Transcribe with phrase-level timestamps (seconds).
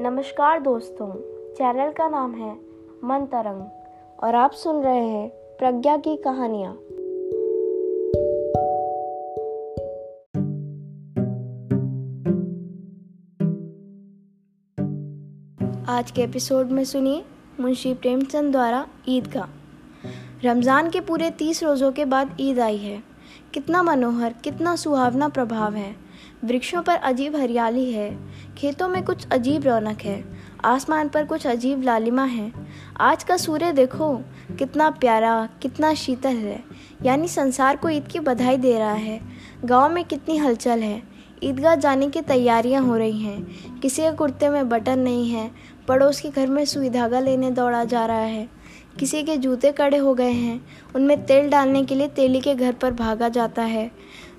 [0.00, 1.06] नमस्कार दोस्तों,
[1.54, 2.52] चैनल का नाम है
[3.04, 3.62] मन तरंग
[4.24, 6.72] और आप सुन रहे हैं प्रज्ञा की कहानियाँ।
[15.96, 17.24] आज के एपिसोड में सुनिए
[17.60, 19.48] मुंशी प्रेमचंद द्वारा ईद का
[20.44, 23.02] रमज़ान के पूरे तीस रोज़ों के बाद ईद आई है।
[23.54, 26.07] कितना मनोहर, कितना सुहावना प्रभाव है।
[26.44, 28.10] वृक्षों पर अजीब हरियाली है,
[28.58, 30.24] खेतों में कुछ अजीब रौनक है,
[30.64, 32.52] आसमान पर कुछ अजीब लालिमा है।
[33.00, 34.14] आज का सूर्य देखो,
[34.58, 36.62] कितना प्यारा, कितना शीतल है,
[37.04, 39.20] यानी संसार को ईद की बधाई दे रहा है।
[39.64, 41.02] गाँव में कितनी हलचल है,
[41.42, 45.50] ईदगाह जाने की तैयारियाँ हो रही हैं, किसी के कुर्ते में बटन नहीं है,
[45.88, 48.48] पड़ोस के घर में सुई धागा लेने दौड़ा जा रहा है,
[48.98, 50.60] किसी के जूते कड़े हो गए हैं,
[50.94, 53.90] उनमें तेल डालने के लिए तेली के घर पर भागा जाता है।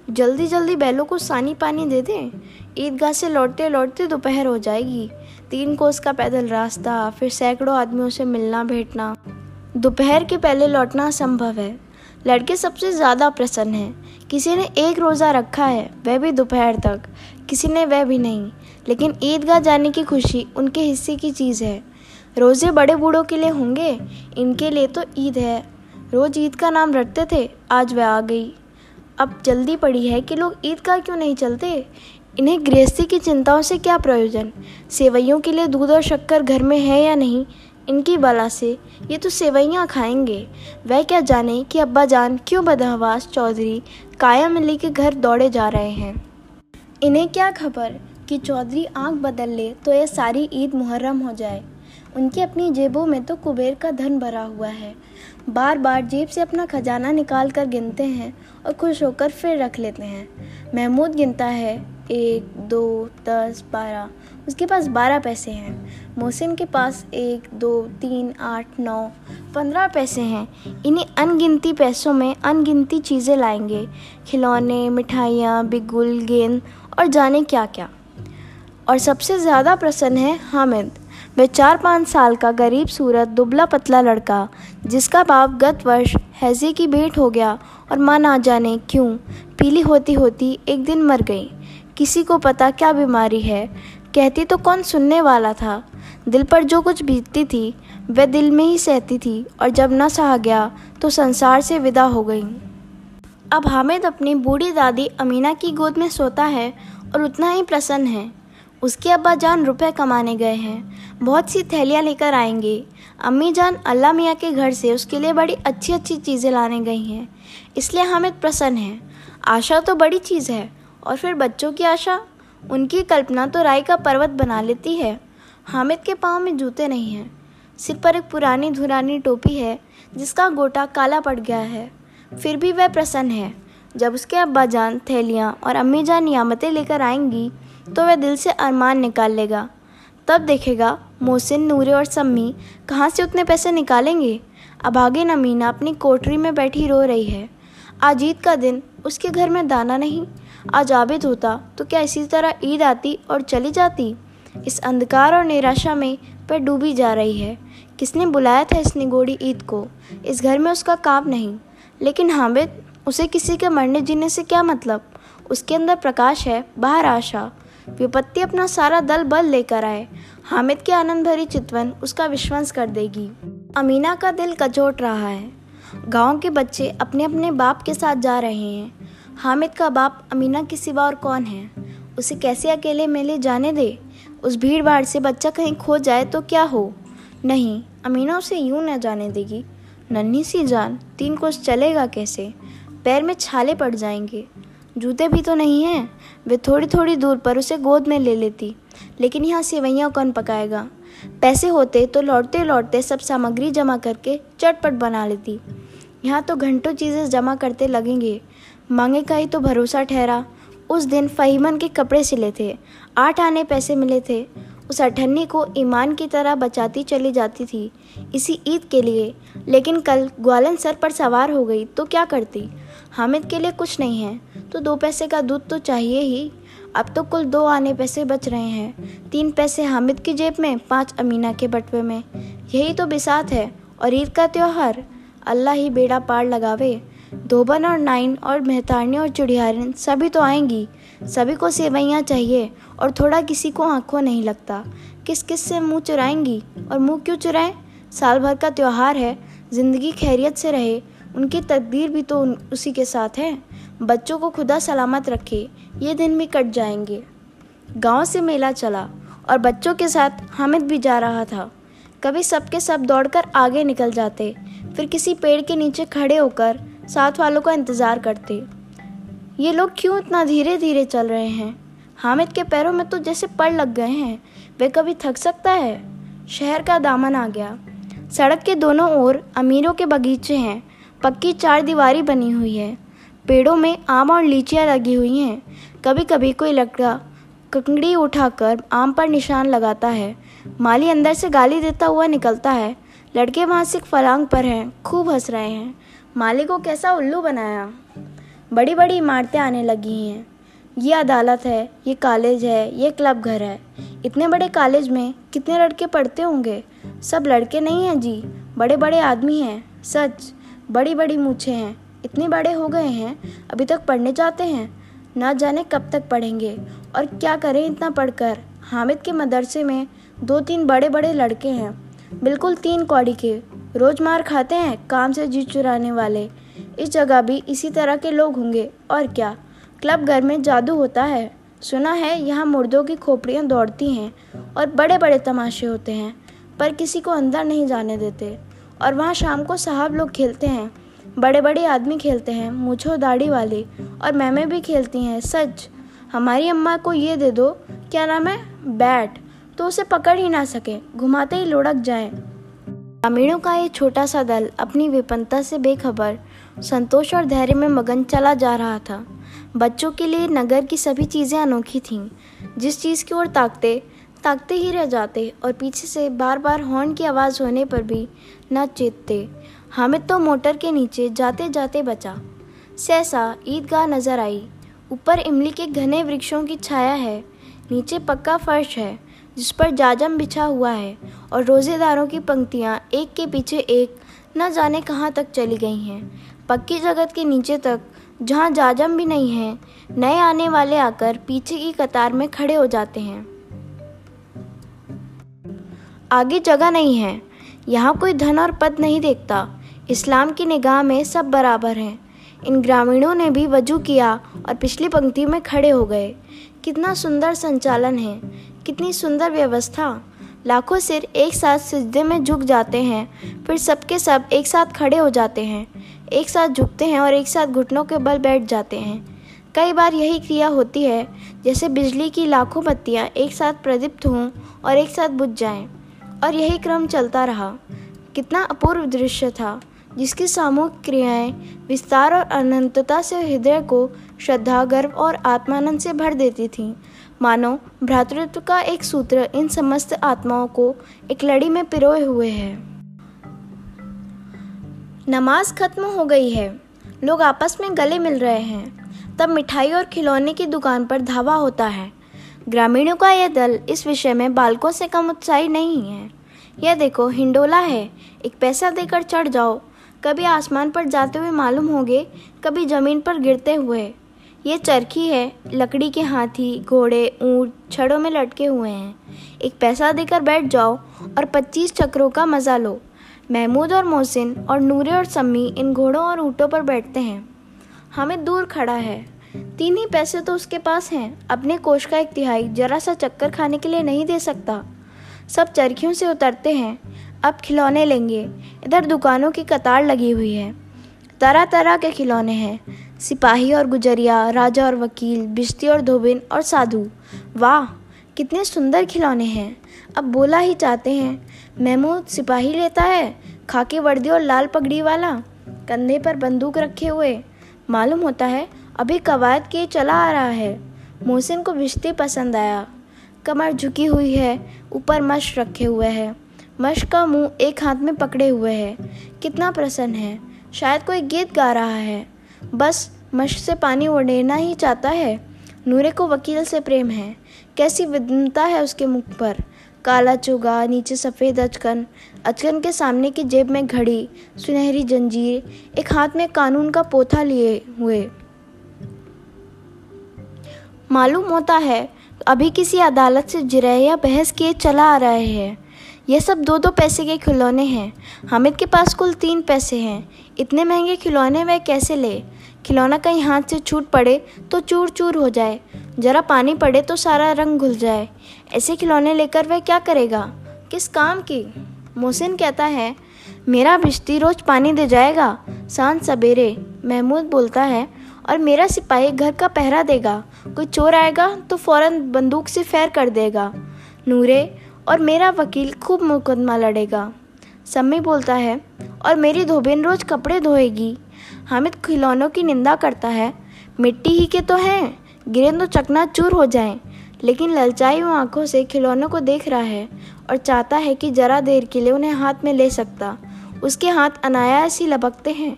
[0.09, 2.31] जल्दी जल्दी बैलों को सानी पानी दे दें।
[2.77, 5.09] ईदगाह से लौटते लौटते दोपहर हो जाएगी।
[5.51, 9.15] तीन कोस का पैदल रास्ता, फिर सैकड़ों आदमियों से मिलना, भेंटना।
[9.77, 11.79] दोपहर के पहले लौटना असंभव है।
[12.27, 17.01] लड़के सबसे ज़्यादा प्रसन्न हैं। किसी ने एक रोज़ा रखा है, वह भी दोपहर तक।
[17.49, 18.51] किसी ने वह भी नहीं।
[18.87, 21.83] लेकिन ईदगाह जाने की खुशी उनके हिस्से की चीज़ है।
[22.37, 23.99] रोज़े बड़े बूढ़ों के लिए होंगे?
[24.37, 25.65] इनके लिए तो ईद है।
[26.13, 28.55] रोज़ ईद का नाम रटते थे, आज वह आ गई।
[29.19, 31.85] अब जल्दी पड़ी है कि लोग ईद का क्यों नहीं चलते?
[32.39, 34.51] इन्हें गृहस्थी की चिंताओं से क्या प्रयोजन?
[34.89, 37.45] सेवैयों के लिए दूध और शक्कर घर में है या नहीं?
[37.89, 38.77] इनकी बला से,
[39.11, 40.47] ये तो सेवैयाँ खाएँगे।
[40.87, 43.81] वह क्या जाने कि अब्बा जान क्यों बदहवास चौधरी
[44.19, 46.15] काया मिली के घर दौड़े जा रहे हैं?
[47.03, 51.63] इन्हें क्या खबर कि चौधरी आँख बदल ले तो यह सारी ईद मुहर्रम हो जाए?
[52.15, 54.95] उनकी अपनी जेबों में तो कुबेर का धन भरा हुआ है।
[55.49, 58.33] बार बार जेब से अपना खजाना निकाल कर गिनते हैं
[58.65, 60.27] और खुश होकर फिर रख लेते हैं।
[60.75, 61.75] महमूद गिनता है,
[62.11, 64.09] एक, दो, दस, बारह।
[64.47, 69.11] उसके पास बारह पैसे हैं। मोहसिन के पास एक, दो, तीन, आठ, नौ,
[69.55, 70.47] पंद्रह पैसे हैं।
[70.85, 73.87] इन्हीं अनगिनती पैसों में अनगिनती चीज़ें लाएँगे।
[74.27, 76.61] खिलौने, मिठाइयाँ, बिगुल, गेंद
[76.99, 77.89] और जाने क्या क्या
[78.89, 80.91] और सबसे ज़्यादा प्रसन्न है हामिद।
[81.39, 84.47] वह चार पाँच साल का गरीब सूरत दुबला पतला लड़का,
[84.85, 87.57] जिसका बाप गत वर्ष हैजे की भेंट हो गया
[87.91, 89.07] और माँ ना जाने क्यों
[89.59, 91.49] पीली होती होती एक दिन मर गई।
[91.97, 93.65] किसी को पता क्या बीमारी है?
[94.15, 95.83] कहती तो कौन सुनने वाला था?
[96.29, 97.73] दिल पर जो कुछ बीतती थी,
[98.11, 102.03] वह दिल में ही सहती थी और जब न सहा गया तो संसार से विदा
[102.03, 102.43] हो गई।
[103.53, 106.73] अब हामिद अपनी बूढ़ी दादी अमीना की गोद में सोता है
[107.15, 108.38] और उतना ही प्रसन्न है।
[108.81, 112.85] उसके अब्बा जान रुपए कमाने गए हैं। बहुत सी थैलियाँ लेकर आएँगे।
[113.19, 117.03] अम्मी जान अल्लाह मियाँ के घर से उसके लिए बड़ी अच्छी अच्छी चीज़ें लाने गई
[117.03, 117.27] हैं।
[117.77, 118.99] इसलिए हामिद प्रसन्न है।
[119.47, 120.69] आशा तो बड़ी चीज़ है,
[121.03, 122.19] और फिर बच्चों की आशा?
[122.71, 125.19] उनकी कल्पना तो राय का पर्वत बना लेती है।
[125.65, 127.31] हामिद के पाँव में जूते नहीं हैं।
[127.79, 129.79] सिर पर एक पुरानी धुरानी टोपी है,
[130.15, 131.91] जिसका गोटा काला पड़ गया है।
[132.33, 133.53] फिर भी वह प्रसन्न है।
[133.95, 137.51] जब उसके अब्बा जान थैलियाँ और अम्मी जान नियामतें लेकर आएँगी
[137.95, 139.69] तो वह दिल से अरमान निकाल लेगा।
[140.27, 142.55] तब देखेगा, मोहसिन, नूरे और सम्मी
[142.89, 144.39] कहाँ से उतने पैसे निकालेंगे?
[144.85, 147.49] अब आगे नमीना अपनी कोठरी में बैठी रो रही है।
[148.01, 150.25] आज ईद का दिन, उसके घर में दाना नहीं।
[150.73, 154.15] आज आबिद होता तो क्या इसी तरह ईद आती और चली जाती?
[154.67, 156.17] इस अंधकार और निराशा में
[156.49, 157.57] पर डूबी जा रही है।
[157.99, 159.87] किसने बुलाया था इस निगोड़ी ईद को?
[160.25, 161.57] इस घर में उसका काम नहीं।
[162.01, 165.01] लेकिन हामिद, उसे किसी के मरने जीने से क्या मतलब?
[165.51, 167.51] उसके अंदर प्रकाश है, बाहर आशा।
[167.97, 170.07] विपत्ति अपना सारा दल बल लेकर आए।
[170.43, 173.31] हामिद की आनंद भरी चितवन उसका विश्वास कर देगी।
[173.77, 175.51] अमीना का दिल कचोट रहा है।
[176.07, 180.63] गाँव के बच्चे अपने अपने बाप के साथ जा रहे हैं। हामिद का बाप अमीना
[180.63, 181.71] के सिवा और कौन है?
[182.19, 183.99] उसे कैसे अकेले मेले जाने दे?
[184.43, 186.93] उस भीड़ भाड़ से बच्चा कहीं खो जाए तो क्या हो?
[187.45, 189.65] नहीं, अमीना उसे यूँ न जाने देगी।
[190.11, 192.53] नन्ही सी जान, तीन कोस चलेगा कैसे?
[193.05, 194.47] पैर में छाले पड़ जाएँगे।
[194.99, 196.09] जूते भी तो नहीं हैं।
[196.47, 198.75] वे थोड़ी थोड़ी दूर पर उसे गोद में ले लेती,
[199.21, 200.87] लेकिन यहाँ सेवैयाँ कौन पकाएगा।
[201.41, 205.59] पैसे होते तो लौटते लौटते सब सामग्री जमा करके चटपट बना लेती।
[206.25, 208.39] यहाँ तो घंटों चीज़ें जमा करते लगेंगे।
[208.91, 210.43] मांगे का ही तो भरोसा ठहरा।
[210.89, 212.77] उस दिन फ़हीमन के कपड़े सिले थे।
[213.17, 214.41] आठ आने पैसे मिले थे।
[214.89, 217.91] उस अठन्नी को ईमान की तरह बचाती चली जाती थी
[218.35, 219.33] इसी ईद के लिए।
[219.67, 222.69] लेकिन कल ग्वालन सर पर सवार हो गई तो क्या करती?
[223.11, 224.39] हामिद के लिए कुछ नहीं है
[224.71, 226.51] तो दो पैसे का दूध तो चाहिए ही।
[226.95, 230.77] अब तो कुल दो आने पैसे बच रहे हैं। तीन पैसे हामिद की जेब में,
[230.79, 232.23] पाँच अमीना के बटवे में।
[232.73, 233.71] यही तो बिसात है,
[234.01, 235.03] और ईद का त्यौहार,
[235.47, 237.01] अल्लाह ही बेड़ा पार लगावे।
[237.47, 240.87] धोबन और नाइन और मेहतारनी और चिड़ियारिन सभी तो आएँगी।
[241.21, 242.69] सभी को सेवैयाँ चाहिए
[242.99, 244.83] और थोड़ा किसी को आँखों नहीं लगता।
[245.27, 246.61] किस किस से मुँह चुराएँगी
[246.91, 247.73] और मुँह क्यों चुराएँ?
[248.11, 249.37] साल भर का त्यौहार है,
[249.73, 251.01] ज़िंदगी खैरियत से रहे,
[251.35, 252.39] उनकी तकदीर भी तो
[252.73, 253.57] उसी के साथ है।
[254.01, 255.67] बच्चों को खुदा सलामत रखे,
[255.99, 257.21] ये दिन भी कट जाएँगे।
[257.97, 259.07] गाँव से मेला चला
[259.49, 261.69] और बच्चों के साथ हामिद भी जा रहा था।
[262.23, 264.53] कभी सबके सब दौड़कर आगे निकल जाते,
[264.95, 266.79] फिर किसी पेड़ के नीचे खड़े होकर
[267.09, 268.61] साथ वालों का इंतज़ार करते।
[269.59, 271.97] ये लोग क्यों इतना धीरे धीरे चल रहे हैं?
[272.17, 274.43] हामिद के पैरों में तो जैसे पड़ लग गए हैं।
[274.79, 276.03] वे कभी थक सकता है?
[276.47, 277.79] शहर का दामन आ गया।
[278.31, 280.83] सड़क के दोनों ओर अमीरों के बगीचे हैं।
[281.23, 282.97] पक्की चार दीवारी बनी हुई है।
[283.47, 285.61] पेड़ों में आम और लीचियाँ लगी हुई हैं।
[286.05, 287.21] कभी कभी कोई लड़का
[287.73, 290.35] कंकड़ी उठाकर आम पर निशान लगाता है।
[290.81, 292.95] माली अंदर से गाली देता हुआ निकलता है।
[293.35, 295.95] लड़के वहाँ से फलांग पर हैं। खूब हंस रहे हैं।
[296.37, 297.89] माली को कैसा उल्लू बनाया?
[298.73, 300.47] बड़ी बड़ी इमारतें आने लगी हैं।
[300.97, 303.79] ये अदालत है, ये कॉलेज है, ये क्लब घर है।
[304.25, 306.83] इतने बड़े कॉलेज में कितने लड़के पढ़ते होंगे?
[307.21, 308.43] सब लड़के नहीं हैं जी।
[308.77, 310.53] बड़े बड़े आदमी हैं, सच।
[310.91, 313.39] बड़ी बड़ी मूछें हैं। इतने बड़े हो गए हैं,
[313.69, 315.03] अभी तक पढ़ने जाते हैं।
[315.37, 316.79] ना जाने कब तक पढ़ेंगे।
[317.15, 318.57] और क्या करें इतना पढ़कर?
[318.81, 320.07] हामिद के मदरसे में
[320.43, 322.11] दो तीन बड़े बड़े लड़के हैं।
[322.43, 323.61] बिल्कुल तीन कौड़ी के।
[323.95, 326.49] रोज मार खाते हैं, काम से जी चुराने वाले।
[326.99, 329.55] इस जगह भी इसी तरह के लोग होंगे। और क्या?
[330.01, 334.33] क्लब घर में जादू होता है। सुना है यहाँ मुर्दों की खोपड़ियाँ दौड़ती हैं
[334.77, 336.35] और बड़े बड़े तमाशे होते हैं,
[336.79, 338.57] पर किसी को अंदर नहीं जाने देते।
[339.01, 340.91] और वहाँ शाम को साहब लोग खेलते हैं।
[341.39, 343.85] बड़े बड़े आदमी खेलते हैं मुझो दाढ़ी वाले,
[344.21, 345.89] और मैमें भी खेलती हैं, सच।
[346.31, 347.69] हमारी अम्मा को ये दे दो,
[348.11, 348.57] क्या नाम है?
[348.97, 349.39] बैट।
[349.77, 354.43] तो उसे पकड़ ही ना सके, घुमाते ही लुढ़क जाए। ग्रामीणों का ये छोटा सा
[354.43, 356.39] दल अपनी विपन्नता से बेखबर
[356.81, 359.25] संतोष और धैर्य में मगन चला जा रहा था।
[359.77, 362.29] बच्चों के लिए नगर की सभी चीज़ें अनोखी थीं।
[362.77, 364.01] जिस चीज़ की ओर ताकते
[364.43, 368.27] ताकते ही रह जाते और पीछे से बार बार हॉर्न की आवाज़ होने पर भी
[368.73, 369.47] न चेतते।
[369.91, 372.35] हामिद तो मोटर के नीचे जाते जाते बचा।
[372.97, 374.67] सहसा ईदगाह नज़र आई।
[375.11, 377.43] ऊपर इमली के घने वृक्षों की छाया है।
[377.91, 379.19] नीचे पक्का फर्श है,
[379.57, 381.17] जिस पर जाजम बिछा हुआ है
[381.53, 384.15] और रोज़ेदारों की पंक्तियाँ एक के पीछे एक
[384.57, 386.21] न जाने कहाँ तक चली गई हैं।
[386.69, 388.01] पक्की जगत के नीचे तक,
[388.41, 389.79] जहाँ जाजम भी नहीं है,
[390.17, 393.47] नए आने वाले आकर पीछे की कतार में खड़े हो जाते हैं।
[396.31, 397.41] आगे जगह नहीं है।
[397.87, 399.79] यहाँ कोई धन और पद नहीं देखता।
[400.09, 402.19] इस्लाम की निगाह में सब बराबर हैं।
[402.67, 406.35] इन ग्रामीणों ने भी वज़ू किया और पिछली पंक्ति में खड़े हो गए।
[406.83, 408.41] कितना सुंदर संचालन है।
[408.85, 410.21] कितनी सुंदर व्यवस्था।
[410.67, 413.29] लाखों सिर एक साथ सिजदे में झुक जाते हैं,
[413.63, 415.87] फिर सबके सब एक साथ खड़े हो जाते हैं।
[416.33, 419.43] एक साथ झुकते हैं और एक साथ घुटनों के बल बैठ जाते हैं।
[419.75, 421.27] कई बार यही क्रिया होती है,
[421.63, 424.51] जैसे बिजली की लाखों बत्तियाँ एक साथ प्रदीप्त हों
[424.85, 425.89] और एक साथ बुझ जाएँ।
[426.43, 427.73] और यही क्रम चलता रहा।
[428.35, 429.81] कितना अपूर्व दृश्य था,
[430.17, 431.51] जिसकी सामूहिक क्रियाएँ
[431.87, 434.09] विस्तार और अनंतता से हृदय को
[434.39, 436.93] श्रद्धा, गर्व और आत्मानंद से भर देती थीं।
[437.41, 440.95] मानो, भ्रातृत्व का एक सूत्र इन समस्त आत्माओं को
[441.31, 442.88] एक लड़ी में पिरोए हुए है।
[445.29, 446.81] नमाज़ खत्म हो गई है।
[447.23, 451.55] लोग आपस में गले मिल रहे हैं। तब मिठाई और खिलौने की दुकान पर धावा
[451.55, 452.11] होता है।
[452.69, 456.31] ग्रामीणों का यह दल इस विषय में बालकों से कम उत्साही नहीं है।
[456.79, 458.09] यह देखो, हिंडोला है।
[458.45, 459.81] एक पैसा देकर चढ़ जाओ।
[460.23, 462.27] कभी आसमान पर जाते हुए मालूम होंगे,
[462.63, 464.13] कभी ज़मीन पर गिरते हुए।
[464.65, 469.15] ये चरखी है। लकड़ी के हाथी, घोड़े, ऊँट छड़ों में लटके हुए हैं।
[469.61, 470.97] एक पैसा देकर बैठ जाओ
[471.37, 473.01] और पच्चीस चक्रों का मज़ा लो।
[473.51, 477.49] महमूद और मोहसिन और नूरे और सम्मी इन घोड़ों और ऊँटों पर बैठते हैं।
[478.15, 479.25] हमें दूर खड़ा है।
[479.77, 483.49] तीन ही पैसे तो उसके पास हैं। अपने कोष का एक तिहाई जरा सा चक्कर
[483.49, 484.85] खाने के लिए नहीं दे सकता।
[485.49, 486.99] सब चरखियों से उतरते हैं।
[487.43, 488.49] अब खिलौने लेंगे।
[488.85, 490.75] इधर दुकानों की कतार लगी हुई है।
[491.41, 492.79] तरह तरह के खिलौने हैं।
[493.19, 497.07] सिपाही और गुजरिया, राजा और वकील, बिश्ती और धोबिन और साधु।
[497.57, 497.85] वाह,
[498.37, 499.77] कितने सुंदर खिलौने हैं।
[500.17, 501.47] अब बोला ही चाहते हैं।
[501.81, 503.35] महमूद सिपाही लेता है,
[503.69, 505.31] खाकी वर्दी और लाल पगड़ी वाला,
[505.67, 507.43] कंधे पर बंदूक रखे हुए।
[507.89, 508.67] मालूम होता है,
[508.99, 510.79] अभी कवायद के चला आ रहा है।
[511.27, 512.87] मोहसिन को बिश्ती पसंद आया।
[513.45, 514.59] कमर झुकी हुई है,
[514.91, 516.35] ऊपर मश रखे हुए है।
[516.81, 518.97] मश का मुँह एक हाथ में पकड़े हुए है।
[519.41, 520.39] कितना प्रसन्न है,
[520.73, 522.27] शायद कोई गीत गा रहा है।
[522.73, 525.49] बस मश से पानी उड़ेना ही चाहता है।
[525.87, 527.35] नूरे को वकील से प्रेम है।
[527.77, 529.55] कैसी विद्वता है उसके मुख पर।
[530.05, 532.05] काला चुगा, नीचे सफ़ेद अचकन।
[532.45, 535.63] अचकन के सामने की जेब में घड़ी, सुनहरी जंजीर,
[535.99, 538.29] एक हाथ में कानून का पोथा लिए हुए।
[541.11, 542.09] मालूम होता है,
[542.47, 545.85] अभी किसी अदालत से जिरह या बहस किए चला आ रहे हैं।
[546.29, 548.13] ये सब दो दो पैसे के खिलौने हैं।
[548.47, 550.29] हामिद के पास कुल तीन पैसे हैं।
[550.59, 552.43] इतने महँगे खिलौने वह कैसे ले?
[552.85, 554.37] खिलौना कहीं हाथ से छूट पड़े
[554.71, 555.79] तो चूर चूर हो जाए।
[556.19, 558.27] ज़रा पानी पड़े तो सारा रंग घुल जाए।
[558.73, 560.41] ऐसे खिलौने लेकर वह क्या करेगा?
[560.91, 561.63] किस काम की?
[562.17, 563.15] मोहसिन कहता है,
[563.69, 565.57] मेरा बिश्ती रोज़ पानी दे जाएगा।
[565.89, 568.07] साँझ सवेरे महमूद बोलता है,
[568.49, 573.09] और मेरा सिपाही घर का पहरा देगा। कोई चोर आएगा तो फ़ौरन बंदूक से फैर
[573.09, 573.71] कर देगा।
[574.27, 577.31] नूरे और मेरा वकील खूब मुकदमा लड़ेगा।
[577.85, 578.79] सम्मी बोलता है,
[579.25, 581.17] और मेरी धोबिन रोज़ कपड़े धोएगी।
[581.69, 583.53] हामिद खिलौनों की निंदा करता है।
[583.99, 586.99] मिट्टी ही के तो हैं, गिरे तो चकना चूर हो जाएँ,
[587.43, 590.07] लेकिन ललचाई वो आँखों से खिलौनों को देख रहा है
[590.49, 593.37] और चाहता है कि जरा देर के लिए उन्हें हाथ में ले सकता।
[593.83, 595.75] उसके हाथ अनायास ही लपकते हैं,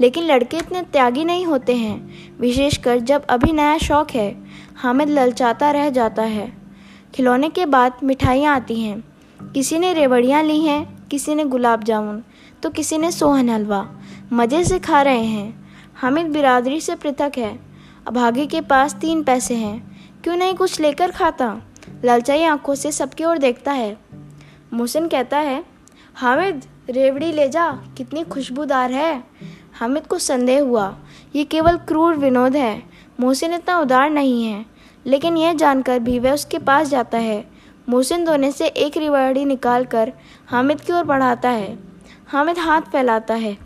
[0.00, 4.34] लेकिन लड़के इतने त्यागी नहीं होते हैं, विशेषकर जब अभी नया शौक है,
[4.76, 6.52] हामिद ललचाता रह जाता है।
[7.14, 9.02] खिलौने के बाद मिठाइयाँ आती हैं।
[9.40, 12.22] किसी ने रेवड़ियाँ ली हैं, किसी ने गुलाब जामुन
[12.62, 13.86] तो किसी ने सोहन हलवा।
[14.32, 17.58] मज़े से खा रहे हैं। हामिद बिरादरी से पृथक है।
[18.08, 21.62] अभागे के पास तीन पैसे हैं। क्यों नहीं कुछ लेकर खाता?
[22.04, 23.98] ललचाई आँखों से सबकी ओर देखता है।
[24.72, 25.64] मोहसिन कहता है,
[26.14, 29.24] हामिद, रेवड़ी ले जा, कितनी खुशबूदार है।
[29.74, 30.96] हामिद को संदेह हुआ,
[31.36, 32.82] ये केवल क्रूर विनोद है।
[33.20, 34.66] मोहसिन इतना उदार नहीं है,
[35.06, 37.50] लेकिन यह जानकर भी वह उसके पास जाता है।
[37.88, 40.12] मोहसिन दोने से एक रिवाड़ी निकाल कर
[40.46, 41.78] हामिद की ओर बढ़ाता है।
[42.26, 43.58] हामिद हाथ फैलाता है।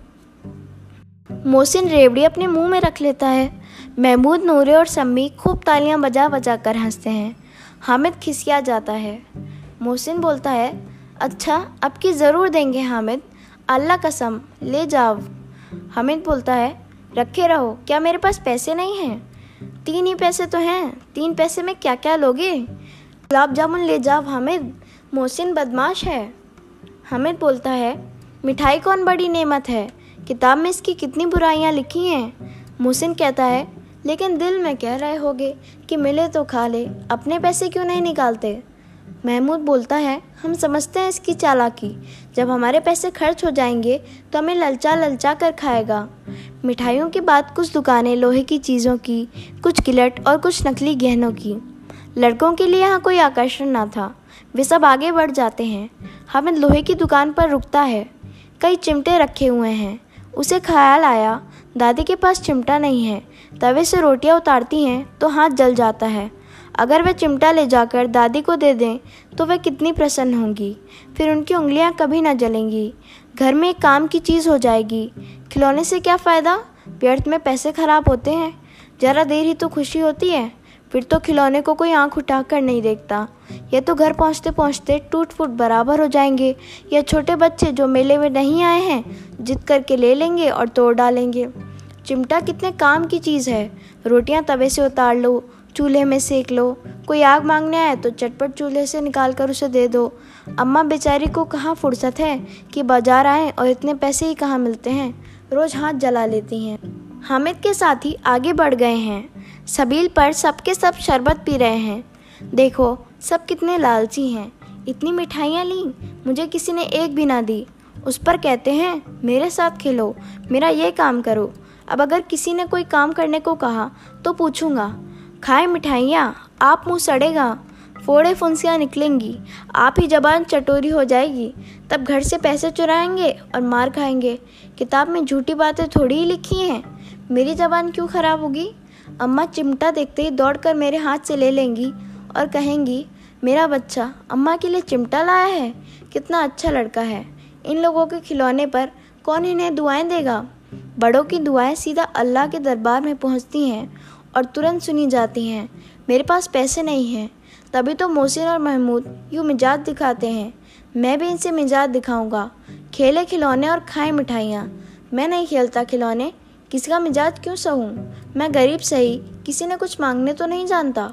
[1.30, 3.60] मोहसिन रेवड़ी अपने मुँह में रख लेता है।
[3.98, 7.36] महमूद, नूरे और सम्मी खूब तालियाँ बजा बजा कर हँसते हैं।
[7.80, 9.22] हामिद खिसिया जाता है।
[9.82, 10.86] मोहसिन बोलता है
[11.20, 13.22] अच्छा अब की ज़रूर देंगे हामिद।
[13.68, 15.20] अल्लाह कसम, ले जाओ।
[15.90, 19.22] हामिद बोलता है, रखे रहो, क्या मेरे पास पैसे नहीं हैं?
[19.84, 22.58] तीन ही पैसे तो हैं। तीन पैसे में क्या क्या लोगे?
[22.58, 24.80] गुलाब जामुन ले जाओ हामिद।
[25.14, 26.34] मोहसिन बदमाश है।
[27.10, 28.12] हामिद बोलता है,
[28.44, 30.05] मिठाई कौन बड़ी नेमत है?
[30.26, 32.32] किताब में इसकी कितनी बुराइयाँ लिखी हैं?
[32.80, 33.68] मोहसिन कहता है,
[34.06, 35.56] लेकिन दिल में कह रहे होगे
[35.88, 38.62] कि मिले तो खा ले, अपने पैसे क्यों नहीं निकालते?
[39.26, 42.02] महमूद बोलता है, हम समझते हैं इसकी चालाकी।
[42.36, 44.02] जब हमारे पैसे खर्च हो जाएँगे
[44.32, 46.08] तो हमें ललचा ललचा कर खाएगा।
[46.64, 49.28] मिठाइयों के बाद कुछ दुकानें, लोहे की चीज़ों की,
[49.62, 51.56] कुछ गिलट और कुछ नकली गहनों की।
[52.18, 54.14] लड़कों के लिए यहाँ कोई आकर्षण ना था।
[54.54, 55.90] वे सब आगे बढ़ जाते हैं।
[56.32, 58.10] हमें लोहे की दुकान पर रुकता है।
[58.60, 60.05] कई चिमटे रखे हुए हैं।
[60.36, 61.40] उसे ख्याल आया
[61.76, 63.22] दादी के पास चिमटा नहीं है।
[63.60, 66.30] तवे से रोटियाँ उतारती हैं तो हाथ जल जाता है।
[66.78, 68.98] अगर वह चिमटा ले जाकर दादी को दे दें
[69.38, 70.76] तो वह कितनी प्रसन्न होंगी।
[71.16, 72.92] फिर उनकी उंगलियाँ कभी ना जलेंगी।
[73.36, 75.10] घर में एक काम की चीज़ हो जाएगी।
[75.52, 76.56] खिलौने से क्या फ़ायदा?
[76.90, 78.52] व्यर्थ में पैसे खराब होते हैं।
[79.00, 80.50] ज़रा देर ही तो खुशी होती है।
[80.92, 83.26] फिर तो खिलौने को कोई आँख उठाकर नहीं देखता।
[83.74, 86.54] ये तो घर पहुँचते पहुँचते टूट फूट बराबर हो जाएँगे।
[86.92, 89.04] या छोटे बच्चे जो मेले में नहीं आए हैं,
[89.40, 91.48] जिद करके ले लेंगे और तोड़ डालेंगे।
[92.06, 93.70] चिमटा कितने काम की चीज़ है।
[94.06, 95.42] रोटियाँ तवे से उतार लो,
[95.76, 96.72] चूल्हे में सेक लो।
[97.06, 100.12] कोई आग मांगने आए तो चटपट चूल्हे से निकाल कर उसे दे दो।
[100.58, 102.38] अम्मा बेचारी को कहाँ फुर्सत है
[102.74, 105.12] कि बाज़ार आए और इतने पैसे ही कहाँ मिलते हैं?
[105.52, 106.78] रोज़ हाथ जला लेती हैं।
[107.24, 109.28] हामिद के साथी आगे बढ़ गए हैं।
[109.66, 112.04] सबील पर सबके सब शरबत पी रहे हैं।
[112.54, 114.52] देखो, सब कितने लालची हैं।
[114.88, 115.84] इतनी मिठाइयाँ ली,
[116.26, 117.66] मुझे किसी ने एक भी ना दी।
[118.06, 120.14] उस पर कहते हैं, मेरे साथ खेलो,
[120.50, 121.52] मेरा ये काम करो।
[121.88, 123.90] अब अगर किसी ने कोई काम करने को कहा
[124.24, 124.94] तो पूछूँगा,
[125.44, 127.58] खाए मिठाइयाँ, आप मुँह सड़ेगा,
[128.06, 129.38] फोड़े फुंसियाँ निकलेंगी,
[129.74, 131.52] आप ही जबान चटोरी हो जाएगी।
[131.90, 134.38] तब घर से पैसे चुराएँगे और मार खाएँगे।
[134.78, 136.82] किताब में झूठी बातें थोड़ी ही लिखी हैं।
[137.30, 138.70] मेरी जबान क्यों ख़राब होगी?
[139.20, 141.92] अम्मा चिमटा देखते ही दौड़कर मेरे हाथ से ले लेंगी
[142.36, 143.04] और कहेंगी,
[143.44, 145.72] मेरा बच्चा, अम्मा के लिए चिमटा लाया है?
[146.12, 147.24] कितना अच्छा लड़का है।
[147.66, 148.90] इन लोगों के खिलौने पर
[149.24, 150.38] कौन इन्हें दुआएँ देगा?
[150.98, 154.00] बड़ों की दुआएँ सीधा अल्लाह के दरबार में पहुँचती हैं
[154.36, 155.68] और तुरंत सुनी जाती हैं,
[156.08, 157.30] मेरे पास पैसे नहीं हैं।
[157.72, 160.52] तभी तो मोहसिन और महमूद यूँ मिजाज दिखाते हैं।
[160.96, 162.50] मैं भी इनसे मिजाज दिखाऊँगा।
[162.94, 164.70] खेले खिलौने और खाए मिठाइयाँ।
[165.14, 166.32] मैं नहीं खेलता खिलौने।
[166.70, 167.90] किसका मिजाज क्यों सहूँ?
[168.36, 169.16] मैं गरीब सही,
[169.46, 171.12] किसी ने कुछ मांगने तो नहीं जानता।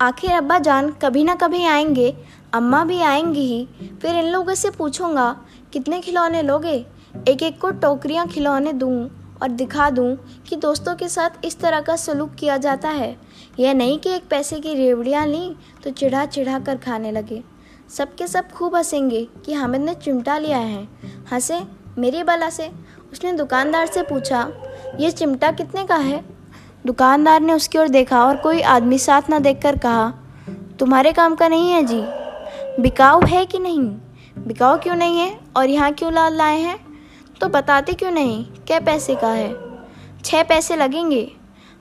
[0.00, 2.16] आखिर अब्बा जान कभी ना कभी आएँगे,
[2.52, 3.68] अम्मा भी आएँगी ही।
[4.02, 5.40] फिर इन लोगों से पूछूँगा,
[5.72, 6.86] कितने खिलौने लोगे?
[7.28, 9.10] एक एक को टोकरियाँ खिलौने दूँ
[9.42, 10.16] और दिखा दूँ
[10.48, 13.16] कि दोस्तों के साथ इस तरह का सलूक किया जाता है।
[13.58, 17.42] यह नहीं कि एक पैसे की रेवड़ियाँ ली तो चिढ़ा चिढ़ा कर खाने लगे।
[17.88, 20.88] सबके सब खूब हंसेंगे कि हामिद ने चिमटा लिया है।
[21.32, 21.60] हंसे,
[21.98, 22.70] मेरी बला से।
[23.12, 24.48] उसने दुकानदार से पूछा,
[25.00, 26.24] ये चिमटा कितने का है?
[26.86, 30.12] दुकानदार ने उसकी ओर देखा और कोई आदमी साथ ना देखकर कहा,
[30.78, 32.02] तुम्हारे काम का नहीं है जी।
[32.82, 33.80] बिकाऊ है कि नहीं?
[34.38, 35.40] बिकाऊ क्यों नहीं है?
[35.56, 36.78] और यहाँ क्यों लाल लाए हैं?
[37.40, 38.44] तो बताते क्यों नहीं?
[38.66, 39.54] क्या पैसे का है?
[40.24, 41.32] छः पैसे लगेंगे?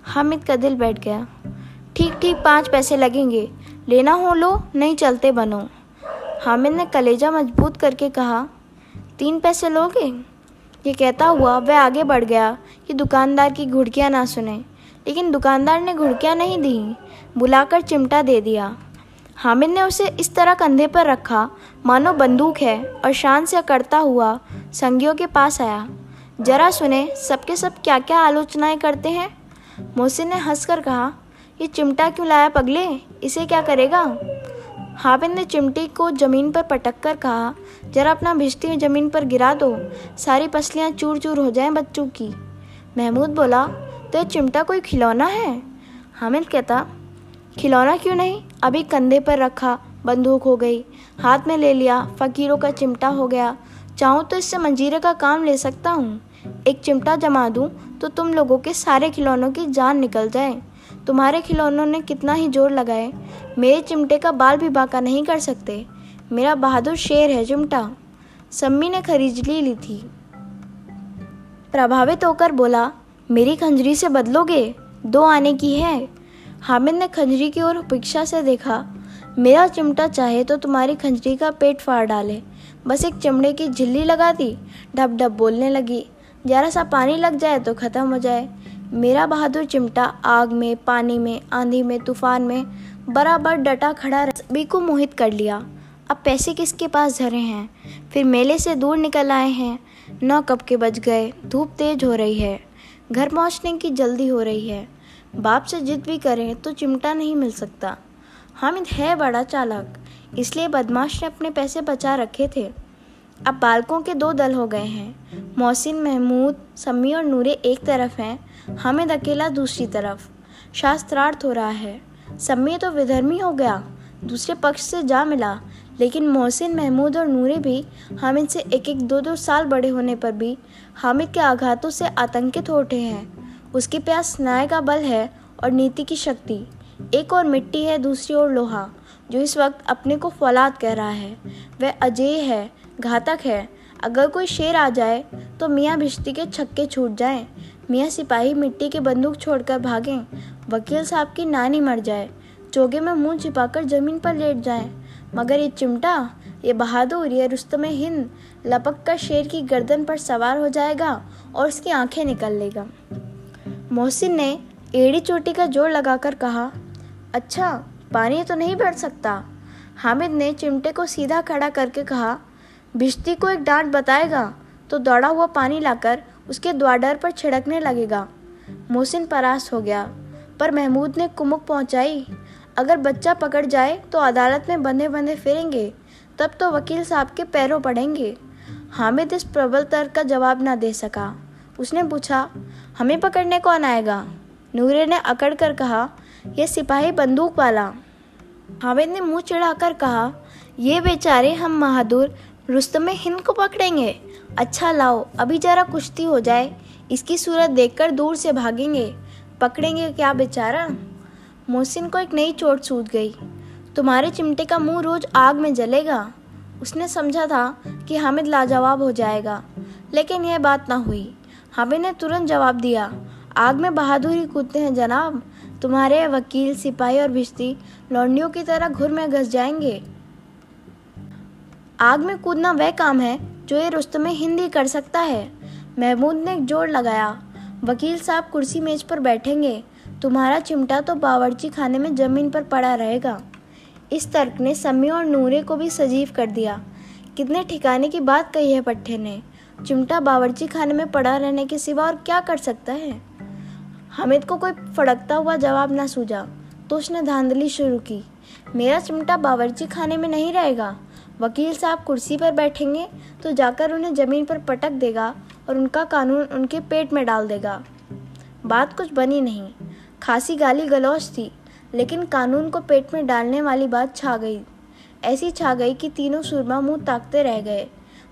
[0.03, 1.27] हामिद का दिल बैठ गया।
[1.95, 3.51] ठीक ठीक, पाँच पैसे लगेंगे।
[3.89, 5.69] लेना हो लो, नहीं चलते बनो।
[6.45, 8.47] हामिद ने कलेजा मज़बूत करके कहा,
[9.19, 10.31] तीन पैसे लोगे?
[10.87, 12.57] ये कहता हुआ वह आगे बढ़ गया
[12.87, 14.57] कि दुकानदार की घुड़कियाँ ना सुने।
[15.07, 16.95] लेकिन दुकानदार ने घुड़कियाँ नहीं दी,
[17.37, 18.77] बुलाकर चिमटा दे दिया।
[19.35, 21.49] हामिद ने उसे इस तरह कंधे पर रखा,
[21.85, 24.39] मानो बंदूक है, और शान से अकड़ता हुआ
[24.73, 25.89] संगियों के पास आया।
[26.41, 29.37] जरा सुने, सबके सब क्या क्या आलोचनाएँ करते हैं?
[29.97, 31.13] मोहसिन ने हंसकर कहा,
[31.61, 32.87] ये चिमटा क्यों लाया पगले?
[33.23, 34.17] इसे क्या करेगा?
[35.01, 37.53] हामिद ने चिमटी को ज़मीन पर पटक कर कहा,
[37.85, 39.69] जरा अपना भिश्ती ज़मीन पर गिरा दो।
[40.17, 42.27] सारी पसलियाँ चूर चूर हो जाएँ बच्चों की।
[42.97, 43.65] महमूद बोला
[44.13, 45.61] तो चिमटा कोई खिलौना है?
[46.15, 46.85] हामिद कहता,
[47.57, 48.41] खिलौना क्यों नहीं?
[48.63, 50.83] अभी कंधे पर रखा, बंदूक हो गई।
[51.19, 53.55] हाथ में ले लिया, फ़कीरों का चिमटा हो गया।
[53.97, 56.19] चाहूँ तो इससे मंजीरे का काम ले सकता हूँ।
[56.67, 57.69] एक चिमटा जमा दूँ
[58.01, 60.61] तो तुम लोगों के सारे खिलौनों की जान निकल जाए।
[61.07, 63.11] तुम्हारे खिलौनों ने कितना ही ज़ोर लगाए।
[63.59, 65.85] मेरे चिमटे का बाल भी बाका नहीं कर सकते।
[66.31, 67.89] मेरा बहादुर शेर है, चिमटा।
[68.51, 69.97] सम्मी ने खरीजली ली ली थी।
[71.71, 72.91] प्रभावित होकर बोला,
[73.29, 74.63] मेरी खंजरी से बदलोगे?
[75.05, 76.07] दो आने की है?
[76.61, 78.85] हामिद ने खंजरी की ओर उपेक्षा से देखा,
[79.39, 82.41] मेरा चिमटा चाहे तो तुम्हारी खंजरी का पेट फाड़ डाले।
[82.87, 84.55] बस एक चमड़े की झिल्ली लगा दी
[84.95, 86.05] ढप ढप बोलने लगी।
[86.45, 88.47] जरा सा पानी लग जाए तो ख़त्म हो जाए।
[88.93, 92.65] मेरा बहादुर चिमटा आग में, पानी में, आंधी में, तूफ़ान में
[93.09, 95.57] बराबर डटा खड़ा सभी को मोहित कर लिया।
[96.11, 97.69] अब पैसे किसके पास धरे हैं?
[98.09, 99.79] फिर मेले से दूर निकल आए हैं।
[100.23, 101.31] नौ कब के बज गए?
[101.45, 102.59] धूप तेज हो रही है।
[103.11, 104.87] घर पहुँचने की जल्दी हो रही है।
[105.35, 107.95] बाप से जिद भी करें तो चिमटा नहीं मिल सकता।
[108.55, 109.93] हामिद है बड़ा चालाक,
[110.37, 112.69] इसलिए बदमाश ने अपने पैसे बचा रखे थे।
[113.39, 118.21] अब बालकों के दो दल हो गए हैं। मोहसिन महमूद सम्मी और नूरे एक तरफ़
[118.21, 120.29] हैं। हामिद अकेला दूसरी तरफ़।
[120.73, 122.01] शास्त्रार्थ हो रहा है।
[122.39, 123.83] सम्मी तो विधर्मी हो गया।
[124.23, 125.61] दूसरे पक्ष से जा मिला।
[125.99, 127.85] लेकिन मोहसिन, महमूद और नूरे भी
[128.21, 130.57] हामिद से एक एक दो दो साल बड़े होने पर भी
[130.95, 135.71] हामिद के आघातों से आतंकित हो उठे हैं। उसके प्यास न्याय का बल है और
[135.71, 136.67] नीति की शक्ति।
[137.13, 138.89] एक और मिट्टी है, दूसरी ओर लोहा,
[139.31, 141.37] जो इस वक्त अपने को फौलाद कह रहा है।
[141.81, 143.69] वह अजय है, घातक है।
[144.03, 145.23] अगर कोई शेर आ जाए
[145.59, 147.47] तो मियाँ भिश्ती के छक्के छूट जाएँ।
[147.91, 150.19] मियाँ सिपाही मिट्टी के बंदूक छोड़कर भागें।
[150.69, 152.29] वकील साहब की नानी मर जाए।
[152.73, 154.89] चोगे में मुँह छिपाकर ज़मीन पर लेट जाए।
[155.35, 156.13] मगर ये चिमटा,
[156.65, 158.29] ये बहादुर, ये रुस्तम हिंद,
[158.65, 161.11] लपक कर शेर की गर्दन पर सवार हो जाएगा
[161.55, 162.85] और उसकी आँखें निकल लेगा।
[163.91, 164.49] मोहसिन ने
[164.95, 166.71] एड़ी चोटी का ज़ोर लगाकर कहा
[167.35, 167.71] अच्छा
[168.13, 169.41] पानी तो नहीं भर सकता।
[169.97, 172.37] हामिद ने चिमटे को सीधा खड़ा करके कहा
[172.97, 174.53] भिश्ती को एक डांट बताएगा
[174.89, 178.27] तो दौड़ा हुआ पानी लाकर उसके द्वाडर पर छिड़कने लगेगा।
[178.91, 180.09] मोहसिन परास हो गया।
[180.59, 182.25] पर महमूद ने कुमुक पहुंचाई।
[182.77, 185.93] अगर बच्चा पकड़ जाए तो अदालत में बंधे बंधे फिरेंगे।
[186.39, 188.37] तब तो वकील साहब के पैरों पड़ेंगे।
[188.91, 191.35] हामिद इस प्रबल तर्क का जवाब ना दे सका।
[191.79, 192.49] उसने पूछा,
[192.97, 194.25] हमें पकड़ने कौन आएगा?
[194.75, 196.09] नूरे ने अकड़ कर कहा
[196.59, 197.93] यह सिपाही बंदूक वाला।
[198.83, 200.33] हामिद ने मुँह चिढ़ाकर कहा
[200.79, 202.35] यह बेचारे हम बहादुर
[202.69, 204.21] रुस्तम हिंद को पकड़ेंगे।
[204.59, 206.73] अच्छा लाओ, अभी जरा कुश्ती हो जाए।
[207.11, 209.13] इसकी सूरत देखकर दूर से भागेंगे।
[209.61, 210.87] पकड़ेंगे क्या बेचारा?
[211.69, 213.33] मोहसिन को एक नई चोट सूझ गई।
[213.95, 216.31] तुम्हारे चिमटे का मुँह रोज आग में जलेगा।
[216.81, 219.63] उसने समझा था कि हामिद लाजवाब हो जाएगा,
[220.13, 221.37] लेकिन यह बात ना हुई।
[221.73, 223.11] हामिद ने तुरंत जवाब दिया,
[223.57, 225.41] आग में बहादुरी कूदते हैं जनाब।
[225.81, 227.75] तुम्हारे वकील, सिपाही और भिश्ती
[228.11, 230.03] लौंडियों की तरह घुर में घस जाएँगे।
[231.99, 235.51] आग में कूदना वह काम है जो ये रुस्तम हिंदी कर सकता है।
[235.99, 237.27] महमूद ने ज़ोर लगाया।
[237.83, 239.83] वकील साहब कुर्सी मेज पर बैठेंगे।
[240.21, 243.41] तुम्हारा चिमटा तो बावर्ची खाने में ज़मीन पर पड़ा रहेगा।
[244.11, 246.81] इस तर्क ने सम्मी और नूरे को भी सजीव कर दिया।
[247.37, 249.41] कितने ठिकाने की बात कही है पट्टे ने।
[249.87, 253.21] चिमटा बावर्ची खाने में पड़ा रहने के सिवा और क्या कर सकता है?
[254.11, 256.47] हामिद को कोई फड़कता हुआ जवाब ना सूझा।
[256.89, 258.23] तो उसने धांधली शुरू की।
[258.75, 260.95] मेरा चिमटा बावर्ची खाने में नहीं रहेगा।
[261.41, 263.07] वकील साहब कुर्सी पर बैठेंगे
[263.43, 265.33] तो जाकर उन्हें ज़मीन पर पटक देगा
[265.69, 267.81] और उनका कानून उनके पेट में डाल देगा।
[268.65, 269.69] बात कुछ बनी नहीं।
[270.23, 271.51] खासी गाली गलौज थी,
[271.93, 274.61] लेकिन कानून को पेट में डालने वाली बात छा गई।
[275.23, 277.87] ऐसी छा गई कि तीनों सुरमा मुँह ताकते रह गए।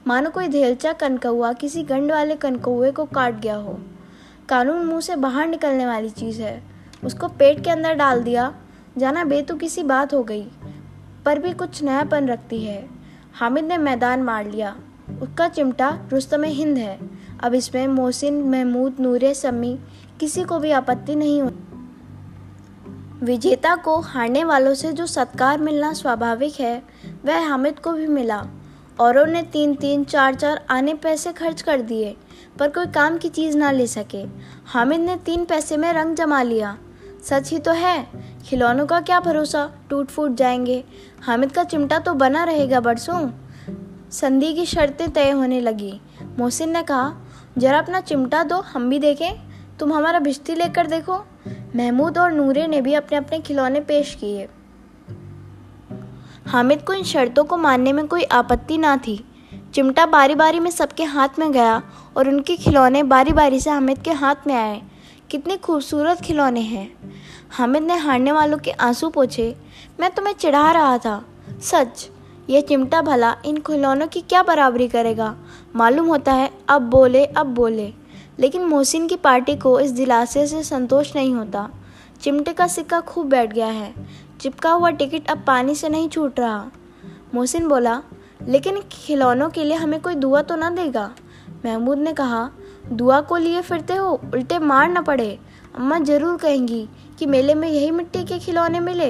[0.07, 3.77] मानो कोई धेलचा कनकौआ किसी गंड वाले कनकौए को काट गया हो।
[4.49, 6.61] कानून मुँह से बाहर निकलने वाली चीज़ है।
[7.03, 8.53] उसको पेट के अंदर डाल दिया।
[8.97, 10.45] जाना बेतु किसी बात हो गई,
[11.25, 12.98] पर भी कुछ नयापन रखती है।
[13.39, 14.75] हामिद ने मैदान मार लिया।
[15.21, 16.99] उसका चिमटा रुस्तम हिंद है।
[17.43, 19.79] अब इसमें मोहसिन, महमूद, नूरे सम्मी
[20.19, 21.51] किसी को भी आपत्ति नहीं हो।
[23.23, 26.83] विजेता को हारने वालों से जो सत्कार मिलना स्वाभाविक है,
[27.25, 28.45] वह हामिद को भी मिला।
[28.99, 32.17] औरों ने तीन तीन, चार चार आने पैसे खर्च कर दिए,
[32.59, 34.25] पर कोई काम की चीज़ ना ले सके।
[34.65, 36.77] हामिद ने तीन पैसे में रंग जमा लिया।
[37.23, 38.07] सच ही तो है
[38.49, 39.71] खिलौनों का क्या भरोसा?
[39.89, 40.83] टूट फूट जाएँगे।
[41.21, 43.31] हामिद का चिमटा तो बना रहेगा बरसों।
[44.11, 46.01] संधि की शर्तें तय होने लगी।
[46.39, 47.13] मोहसिन ने कहा,
[47.57, 49.33] जरा अपना चिमटा दो, हम भी देखें।
[49.79, 51.25] तुम हमारा बिश्ती लेकर देखो।
[51.75, 54.49] महमूद और नूरे ने भी अपने अपने खिलौने पेश किए।
[56.47, 59.25] हामिद को इन शर्तों को मानने में कोई आपत्ति ना थी।
[59.73, 61.83] चिमटा बारी बारी में सबके हाथ में गया
[62.17, 64.81] और उनके खिलौने बारी बारी से हामिद के हाथ में आए।
[65.29, 67.13] कितने खूबसूरत खिलौने हैं।
[67.51, 69.55] हामिद ने हारने वालों के आँसू पोछे।
[69.99, 71.25] मैं तुम्हें चिढ़ा रहा था।
[71.61, 72.09] सच,
[72.49, 75.35] ये चिमटा भला इन खिलौनों की क्या बराबरी करेगा?
[75.75, 77.93] मालूम होता है, अब बोले अब बोले।
[78.39, 81.69] लेकिन मोहसिन की पार्टी को इस दिलासे से संतोष नहीं होता।
[82.21, 83.93] चिमटे का सिक्का खूब बैठ गया है।
[84.41, 86.71] चिपका हुआ टिकट अब पानी से नहीं छूट रहा।
[87.35, 88.01] मोहसिन बोला,
[88.47, 91.11] लेकिन खिलौनों के लिए हमें कोई दुआ तो ना देगा?
[91.65, 92.49] महमूद ने कहा,
[92.91, 95.39] दुआ को लिए फिरते हो, उल्टे मार न पड़े।
[95.75, 99.09] अम्मा ज़रूर कहेंगी कि मेले में यही मिट्टी के खिलौने मिले।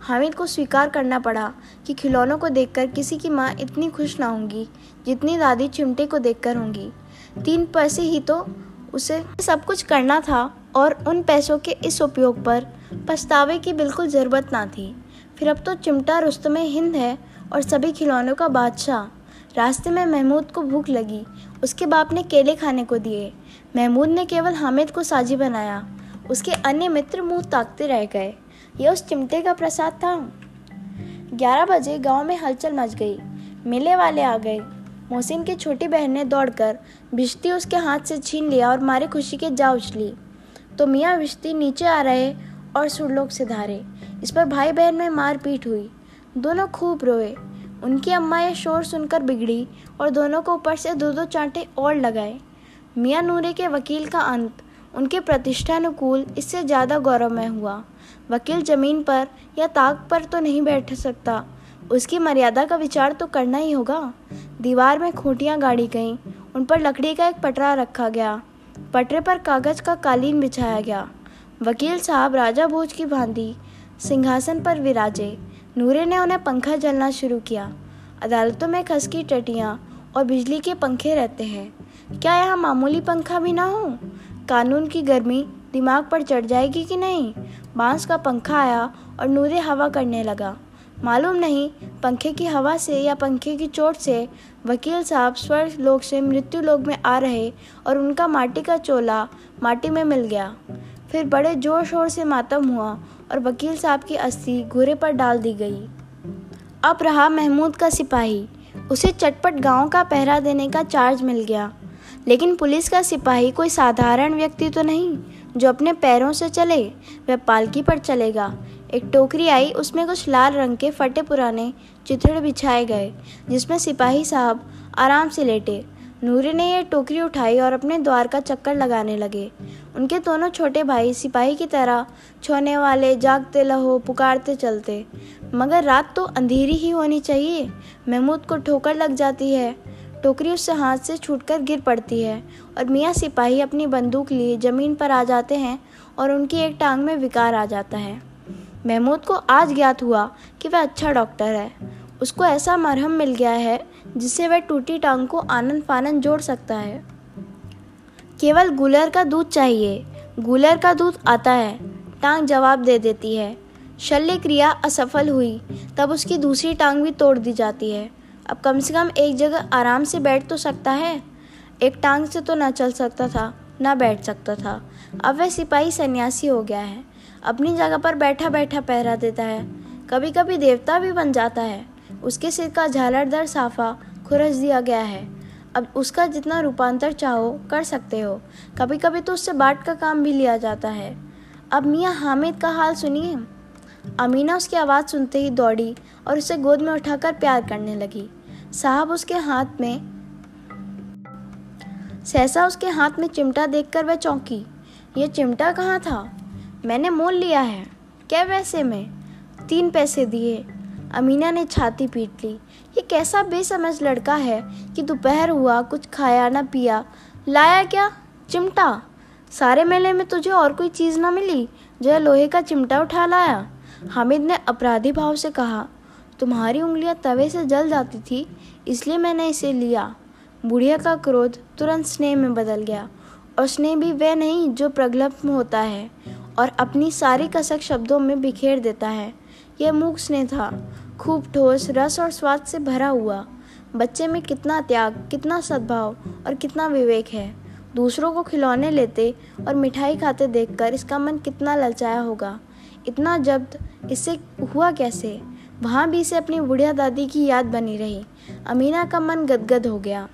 [0.00, 1.52] हामिद को स्वीकार करना पड़ा
[1.86, 4.68] कि खिलौनों को देखकर किसी की माँ इतनी खुश ना होंगी,
[5.06, 6.90] जितनी दादी चिमटे को देखकर होंगी।
[7.44, 8.44] तीन पैसे ही तो
[8.94, 10.42] उसे सब कुछ करना था
[10.76, 12.66] और उन पैसों के इस उपयोग पर
[13.08, 14.94] पछतावे की बिल्कुल ज़रूरत ना थी।
[15.38, 17.18] फिर अब तो चिमटा रुस्तम हिंद है
[17.52, 19.04] और सभी खिलौनों का बादशाह।
[19.56, 21.24] रास्ते में महमूद को भूख लगी,
[21.62, 23.32] उसके बाप ने केले खाने को दिए।
[23.76, 25.84] महमूद ने केवल हामिद को साजी बनाया।
[26.30, 28.34] उसके अन्य मित्र मुँह ताकते रह गए।
[28.80, 30.32] यह उस चिमटे का प्रसाद था।
[31.32, 33.18] ग्यारह बजे गाँव में हलचल मच गई।
[33.66, 34.58] मेले वाले आ गए।
[35.12, 36.78] मोहसिन की छोटी बहन ने दौड़कर
[37.14, 40.14] भिश्ती उसके हाथ से छीन लिया और मारे खुशी के जा उछली।
[40.78, 42.34] तो मियाँ भिश्ती नीचे आ रहे
[42.76, 43.84] और सुरलोक से धारे।
[44.22, 45.90] इस पर भाई बहन में मारपीट हुई।
[46.36, 47.34] दोनों खूब रोए।
[47.82, 49.68] उनकी अम्मा यह शोर सुनकर बिगड़ी
[50.00, 52.40] और दोनों को ऊपर से दो दो चांटे और लगाए।
[52.98, 54.63] मियाँ नूरे के वकील का अंत।
[54.94, 57.82] उनके प्रतिष्ठानुकूल इससे ज़्यादा गौरवमय हुआ।
[58.30, 59.26] वकील ज़मीन पर
[59.58, 61.44] या ताक पर तो नहीं बैठ सकता।
[61.92, 64.12] उसकी मर्यादा का विचार तो करना ही होगा।
[64.60, 66.16] दीवार में खूंटियाँ गाड़ी गईं,
[66.56, 68.40] उन पर लकड़ी का एक पटरा रखा गया।
[68.94, 71.08] पटरे पर कागज़ का कालीन बिछाया गया।
[71.62, 73.54] वकील साहब राजा भोज की भांति
[74.00, 75.36] सिंहासन पर विराजे।
[75.78, 77.72] नूरे ने उन्हें पंखा जलना शुरू किया।
[78.22, 79.78] अदालतों में खसकी टटियाँ
[80.16, 81.72] और बिजली के पंखे रहते हैं।
[82.12, 83.86] क्या यहाँ मामूली पंखा भी ना हो?
[84.48, 87.34] कानून की गर्मी दिमाग पर चढ़ जाएगी कि नहीं?
[87.76, 90.56] बाँस का पंखा आया और नूरे हवा करने लगा।
[91.04, 91.70] मालूम नहीं,
[92.02, 94.28] पंखे की हवा से या पंखे की चोट से
[94.66, 97.52] वकील साहब स्वर्ग लोक से मृत्यु लोक में आ रहे
[97.86, 99.28] और उनका माटी का चोला
[99.62, 100.54] माटी में मिल गया।
[101.12, 102.98] फिर बड़े ज़ोर शोर से मातम हुआ
[103.32, 105.88] और वकील साहब की अस्थि घोड़े पर डाल दी गई।
[106.84, 108.48] अब रहा महमूद का सिपाही।
[108.90, 111.72] उसे चटपट गाँव का पहरा देने का चार्ज मिल गया।
[112.28, 115.18] लेकिन पुलिस का सिपाही कोई साधारण व्यक्ति तो नहीं,
[115.56, 116.84] जो अपने पैरों से चले,
[117.28, 118.58] वह पालकी पर चलेगा।
[118.94, 121.72] एक टोकरी आई, उसमें कुछ लाल रंग के फटे पुराने
[122.06, 123.12] चिथड़े बिछाए गए,
[123.48, 125.84] जिसमें सिपाही साहब आराम से लेटे।
[126.24, 129.52] नूरी ने यह टोकरी उठाई और अपने द्वार का चक्कर लगाने लगे।
[129.96, 132.06] उनके दोनों छोटे भाई सिपाही की तरह
[132.42, 135.06] छोने वाले, जागते लहो, पुकारते चलते।
[135.54, 137.70] मगर रात तो अंधेरी ही होनी चाहिए।
[138.08, 139.76] महमूद को ठोकर लग जाती है।
[140.24, 142.42] टोकरी उससे हाथ से छूटकर गिर पड़ती है
[142.78, 145.78] और मियाँ सिपाही अपनी बंदूक लिए ज़मीन पर आ जाते हैं
[146.18, 148.22] और उनकी एक टांग में विकार आ जाता है।
[148.86, 151.72] महमूद को आज ज्ञात हुआ कि वह अच्छा डॉक्टर है।
[152.22, 156.76] उसको ऐसा मरहम मिल गया है जिससे वह टूटी टांग को आनंद फानंद जोड़ सकता
[156.76, 157.04] है।
[158.40, 160.04] केवल गुलर का दूध चाहिए।
[160.40, 161.78] गुलर का दूध आता है।
[162.22, 163.56] टांग जवाब दे देती है।
[164.00, 165.60] शल्य क्रिया असफल हुई।
[165.98, 169.68] तब उसकी दूसरी टांग भी तोड़ दी जाती है। अब कम से कम एक जगह
[169.72, 171.22] आराम से बैठ तो सकता है।
[171.82, 174.90] एक टांग से तो ना चल सकता था, ना बैठ सकता था।
[175.24, 177.04] अब वह सिपाही सन्यासी हो गया है।
[177.44, 179.64] अपनी जगह पर बैठा बैठा पहरा देता है।
[180.10, 181.86] कभी कभी देवता भी बन जाता है।
[182.24, 185.28] उसके सिर का झालरदार साफा खुरस दिया गया है।
[185.76, 188.40] अब उसका जितना रूपांतर चाहो, कर सकते हो।
[188.78, 191.16] कभी कभी तो उससे बाट का काम भी लिया जाता है।
[191.72, 193.36] अब मियाँ हामिद का हाल सुनिए।
[194.20, 195.96] अमीना उसकी आवाज़ सुनते ही दौड़ी
[196.28, 198.30] और उसे गोद में उठाकर प्यार करने लगी।
[198.82, 200.14] साहब उसके हाथ में
[202.26, 204.66] सहसा उसके हाथ में चिमटा देखकर वह चौंकी।
[205.16, 206.36] ये चिमटा कहाँ था?
[206.84, 207.86] मैंने मोल लिया है।
[208.28, 209.10] क्या पैसे में?
[209.68, 210.66] तीन पैसे दिए।
[211.14, 212.52] अमीना ने छाती पीट ली।
[212.96, 214.62] ये कैसा बेसमझ लड़का है
[214.96, 217.04] कि दोपहर हुआ, कुछ खाया ना पिया।
[217.48, 218.12] लाया क्या?
[218.50, 219.02] चिमटा?
[219.50, 221.68] सारे मेले में तुझे और कोई चीज़ ना मिली?
[222.02, 223.70] जो लोहे का चिमटा उठा लाया?
[224.10, 225.88] हामिद ने अपराधी भाव से कहा।
[226.40, 228.46] तुम्हारी उंगलियाँ तवे से जल जाती थी,
[228.88, 230.14] इसलिए मैंने इसे लिया।
[230.66, 233.08] बुढ़िया का क्रोध तुरंत स्नेह में बदल गया,
[233.58, 236.10] और स्नेह भी वह नहीं जो प्रगल्भ होता है,
[236.58, 239.34] और अपनी सारी कसक शब्दों में बिखेर देता है।
[239.80, 243.46] यह मूक स्नेह था। खूब ठोस, रस और स्वाद से भरा हुआ।
[243.96, 246.16] बच्चे में कितना त्याग, कितना सद्भाव
[246.46, 247.54] और कितना विवेक है।
[247.96, 249.34] दूसरों को खिलौने लेते
[249.68, 252.60] और मिठाई खाते देखकर इसका मन कितना ललचाया होगा।
[253.08, 253.78] इतना जब्त
[254.10, 254.38] इससे
[254.74, 255.53] हुआ कैसे?
[255.82, 258.26] वहाँ भी इसे अपनी बुढ़िया दादी की याद बनी रही।
[258.66, 260.28] अमीना का मन गदगद हो गया।